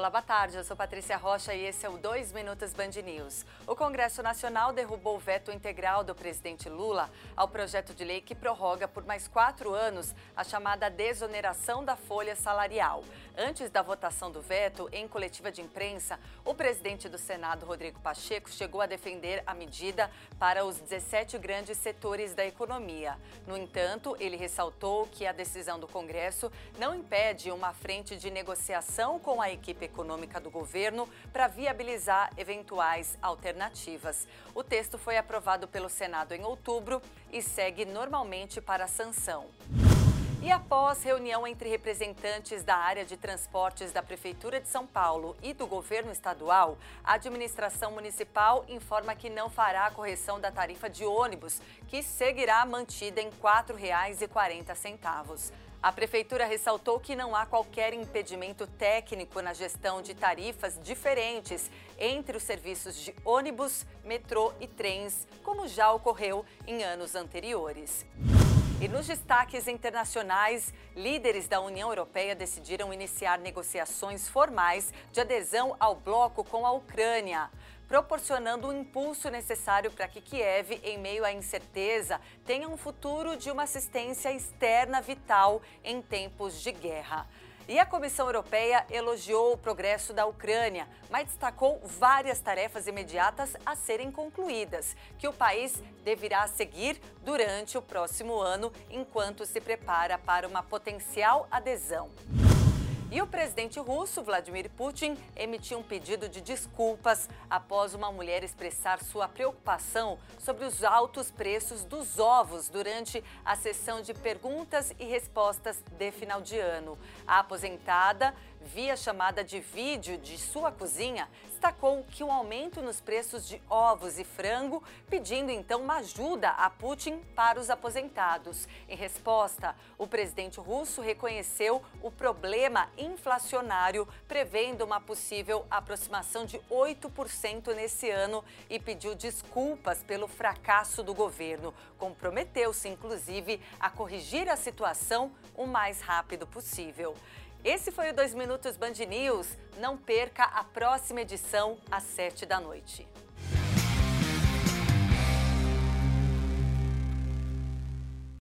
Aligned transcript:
Olá, 0.00 0.08
boa 0.08 0.22
tarde. 0.22 0.56
Eu 0.56 0.64
sou 0.64 0.74
Patrícia 0.74 1.14
Rocha 1.18 1.54
e 1.54 1.66
esse 1.66 1.84
é 1.84 1.88
o 1.90 1.98
2 1.98 2.32
Minutos 2.32 2.72
Band 2.72 2.88
News. 3.04 3.44
O 3.66 3.76
Congresso 3.76 4.22
Nacional 4.22 4.72
derrubou 4.72 5.16
o 5.16 5.18
veto 5.18 5.52
integral 5.52 6.02
do 6.02 6.14
presidente 6.14 6.70
Lula 6.70 7.10
ao 7.36 7.46
projeto 7.46 7.92
de 7.92 8.02
lei 8.02 8.22
que 8.22 8.34
prorroga 8.34 8.88
por 8.88 9.04
mais 9.04 9.28
quatro 9.28 9.74
anos 9.74 10.14
a 10.34 10.42
chamada 10.42 10.88
desoneração 10.88 11.84
da 11.84 11.96
folha 11.96 12.34
salarial. 12.34 13.04
Antes 13.36 13.70
da 13.70 13.82
votação 13.82 14.30
do 14.30 14.40
veto, 14.40 14.88
em 14.90 15.06
coletiva 15.06 15.52
de 15.52 15.60
imprensa, 15.60 16.18
o 16.46 16.54
presidente 16.54 17.06
do 17.06 17.18
Senado, 17.18 17.66
Rodrigo 17.66 18.00
Pacheco, 18.00 18.50
chegou 18.50 18.80
a 18.80 18.86
defender 18.86 19.42
a 19.46 19.52
medida 19.52 20.10
para 20.38 20.64
os 20.64 20.78
17 20.78 21.36
grandes 21.36 21.76
setores 21.76 22.34
da 22.34 22.46
economia. 22.46 23.18
No 23.46 23.54
entanto, 23.54 24.16
ele 24.18 24.36
ressaltou 24.36 25.06
que 25.08 25.26
a 25.26 25.32
decisão 25.32 25.78
do 25.78 25.86
Congresso 25.86 26.50
não 26.78 26.94
impede 26.94 27.50
uma 27.50 27.74
frente 27.74 28.16
de 28.16 28.30
negociação 28.30 29.18
com 29.18 29.42
a 29.42 29.50
equipe 29.50 29.89
econômica 29.90 30.40
do 30.40 30.50
governo 30.50 31.08
para 31.32 31.48
viabilizar 31.48 32.30
eventuais 32.36 33.18
alternativas. 33.20 34.26
O 34.54 34.62
texto 34.62 34.96
foi 34.96 35.18
aprovado 35.18 35.68
pelo 35.68 35.88
Senado 35.88 36.32
em 36.32 36.44
outubro 36.44 37.02
e 37.30 37.42
segue 37.42 37.84
normalmente 37.84 38.60
para 38.60 38.84
a 38.84 38.88
sanção. 38.88 39.46
E 40.42 40.50
após 40.50 41.02
reunião 41.02 41.46
entre 41.46 41.68
representantes 41.68 42.64
da 42.64 42.74
área 42.74 43.04
de 43.04 43.14
transportes 43.14 43.92
da 43.92 44.02
Prefeitura 44.02 44.58
de 44.58 44.68
São 44.68 44.86
Paulo 44.86 45.36
e 45.42 45.52
do 45.52 45.66
governo 45.66 46.10
estadual, 46.10 46.78
a 47.04 47.12
administração 47.12 47.92
municipal 47.92 48.64
informa 48.66 49.14
que 49.14 49.28
não 49.28 49.50
fará 49.50 49.84
a 49.84 49.90
correção 49.90 50.40
da 50.40 50.50
tarifa 50.50 50.88
de 50.88 51.04
ônibus, 51.04 51.60
que 51.88 52.02
seguirá 52.02 52.64
mantida 52.64 53.20
em 53.20 53.28
R$ 53.28 53.34
4,40. 53.42 55.52
A 55.82 55.92
Prefeitura 55.92 56.46
ressaltou 56.46 56.98
que 56.98 57.14
não 57.14 57.36
há 57.36 57.44
qualquer 57.44 57.92
impedimento 57.92 58.66
técnico 58.66 59.42
na 59.42 59.52
gestão 59.52 60.00
de 60.00 60.14
tarifas 60.14 60.80
diferentes 60.82 61.70
entre 61.98 62.38
os 62.38 62.42
serviços 62.42 62.96
de 62.96 63.14
ônibus, 63.26 63.84
metrô 64.02 64.54
e 64.58 64.66
trens, 64.66 65.26
como 65.42 65.68
já 65.68 65.92
ocorreu 65.92 66.46
em 66.66 66.82
anos 66.82 67.14
anteriores. 67.14 68.06
E 68.80 68.88
nos 68.88 69.06
destaques 69.06 69.68
internacionais, 69.68 70.72
líderes 70.96 71.46
da 71.46 71.60
União 71.60 71.90
Europeia 71.90 72.34
decidiram 72.34 72.94
iniciar 72.94 73.38
negociações 73.38 74.26
formais 74.26 74.90
de 75.12 75.20
adesão 75.20 75.76
ao 75.78 75.94
bloco 75.96 76.42
com 76.42 76.64
a 76.64 76.72
Ucrânia, 76.72 77.50
proporcionando 77.86 78.68
o 78.68 78.72
impulso 78.72 79.28
necessário 79.28 79.90
para 79.90 80.08
que 80.08 80.22
Kiev, 80.22 80.80
em 80.82 80.96
meio 80.96 81.26
à 81.26 81.30
incerteza, 81.30 82.18
tenha 82.46 82.70
um 82.70 82.76
futuro 82.78 83.36
de 83.36 83.50
uma 83.50 83.64
assistência 83.64 84.32
externa 84.32 85.02
vital 85.02 85.60
em 85.84 86.00
tempos 86.00 86.62
de 86.62 86.72
guerra. 86.72 87.28
E 87.70 87.78
a 87.78 87.86
Comissão 87.86 88.26
Europeia 88.26 88.84
elogiou 88.90 89.52
o 89.52 89.56
progresso 89.56 90.12
da 90.12 90.26
Ucrânia, 90.26 90.88
mas 91.08 91.26
destacou 91.26 91.80
várias 91.84 92.40
tarefas 92.40 92.88
imediatas 92.88 93.56
a 93.64 93.76
serem 93.76 94.10
concluídas, 94.10 94.96
que 95.16 95.28
o 95.28 95.32
país 95.32 95.80
deverá 96.02 96.48
seguir 96.48 97.00
durante 97.22 97.78
o 97.78 97.82
próximo 97.82 98.40
ano, 98.40 98.72
enquanto 98.90 99.46
se 99.46 99.60
prepara 99.60 100.18
para 100.18 100.48
uma 100.48 100.64
potencial 100.64 101.46
adesão. 101.48 102.10
E 103.12 103.20
o 103.20 103.26
presidente 103.26 103.80
russo, 103.80 104.22
Vladimir 104.22 104.70
Putin, 104.70 105.18
emitiu 105.34 105.80
um 105.80 105.82
pedido 105.82 106.28
de 106.28 106.40
desculpas 106.40 107.28
após 107.50 107.92
uma 107.92 108.12
mulher 108.12 108.44
expressar 108.44 109.02
sua 109.02 109.26
preocupação 109.26 110.16
sobre 110.38 110.64
os 110.64 110.84
altos 110.84 111.28
preços 111.28 111.82
dos 111.82 112.20
ovos 112.20 112.68
durante 112.68 113.24
a 113.44 113.56
sessão 113.56 114.00
de 114.00 114.14
perguntas 114.14 114.94
e 114.96 115.04
respostas 115.06 115.82
de 115.98 116.12
final 116.12 116.40
de 116.40 116.56
ano. 116.60 116.96
A 117.26 117.40
aposentada 117.40 118.32
via 118.60 118.96
chamada 118.96 119.42
de 119.42 119.60
vídeo 119.60 120.18
de 120.18 120.36
sua 120.38 120.70
cozinha, 120.70 121.28
destacou 121.48 122.04
que 122.04 122.22
um 122.22 122.30
aumento 122.30 122.82
nos 122.82 123.00
preços 123.00 123.46
de 123.48 123.60
ovos 123.68 124.18
e 124.18 124.24
frango, 124.24 124.82
pedindo 125.08 125.50
então 125.50 125.80
uma 125.80 125.96
ajuda 125.96 126.50
a 126.50 126.68
Putin 126.68 127.18
para 127.34 127.58
os 127.58 127.70
aposentados. 127.70 128.68
Em 128.88 128.96
resposta, 128.96 129.74
o 129.96 130.06
presidente 130.06 130.60
russo 130.60 131.00
reconheceu 131.00 131.82
o 132.02 132.10
problema 132.10 132.88
inflacionário, 133.00 134.06
prevendo 134.28 134.84
uma 134.84 135.00
possível 135.00 135.66
aproximação 135.70 136.44
de 136.44 136.58
8% 136.70 137.74
nesse 137.74 138.10
ano 138.10 138.44
e 138.68 138.78
pediu 138.78 139.14
desculpas 139.14 140.02
pelo 140.02 140.28
fracasso 140.28 141.02
do 141.02 141.14
governo. 141.14 141.74
Comprometeu-se, 141.98 142.88
inclusive, 142.88 143.60
a 143.78 143.90
corrigir 143.90 144.48
a 144.48 144.56
situação 144.56 145.32
o 145.56 145.66
mais 145.66 146.00
rápido 146.00 146.46
possível. 146.46 147.14
Esse 147.62 147.90
foi 147.90 148.10
o 148.10 148.14
2 148.14 148.34
Minutos 148.34 148.76
Band 148.76 148.94
News. 149.08 149.46
Não 149.78 149.96
perca 149.96 150.44
a 150.44 150.64
próxima 150.64 151.20
edição 151.20 151.78
às 151.90 152.04
7 152.04 152.46
da 152.46 152.58
noite. 152.58 153.06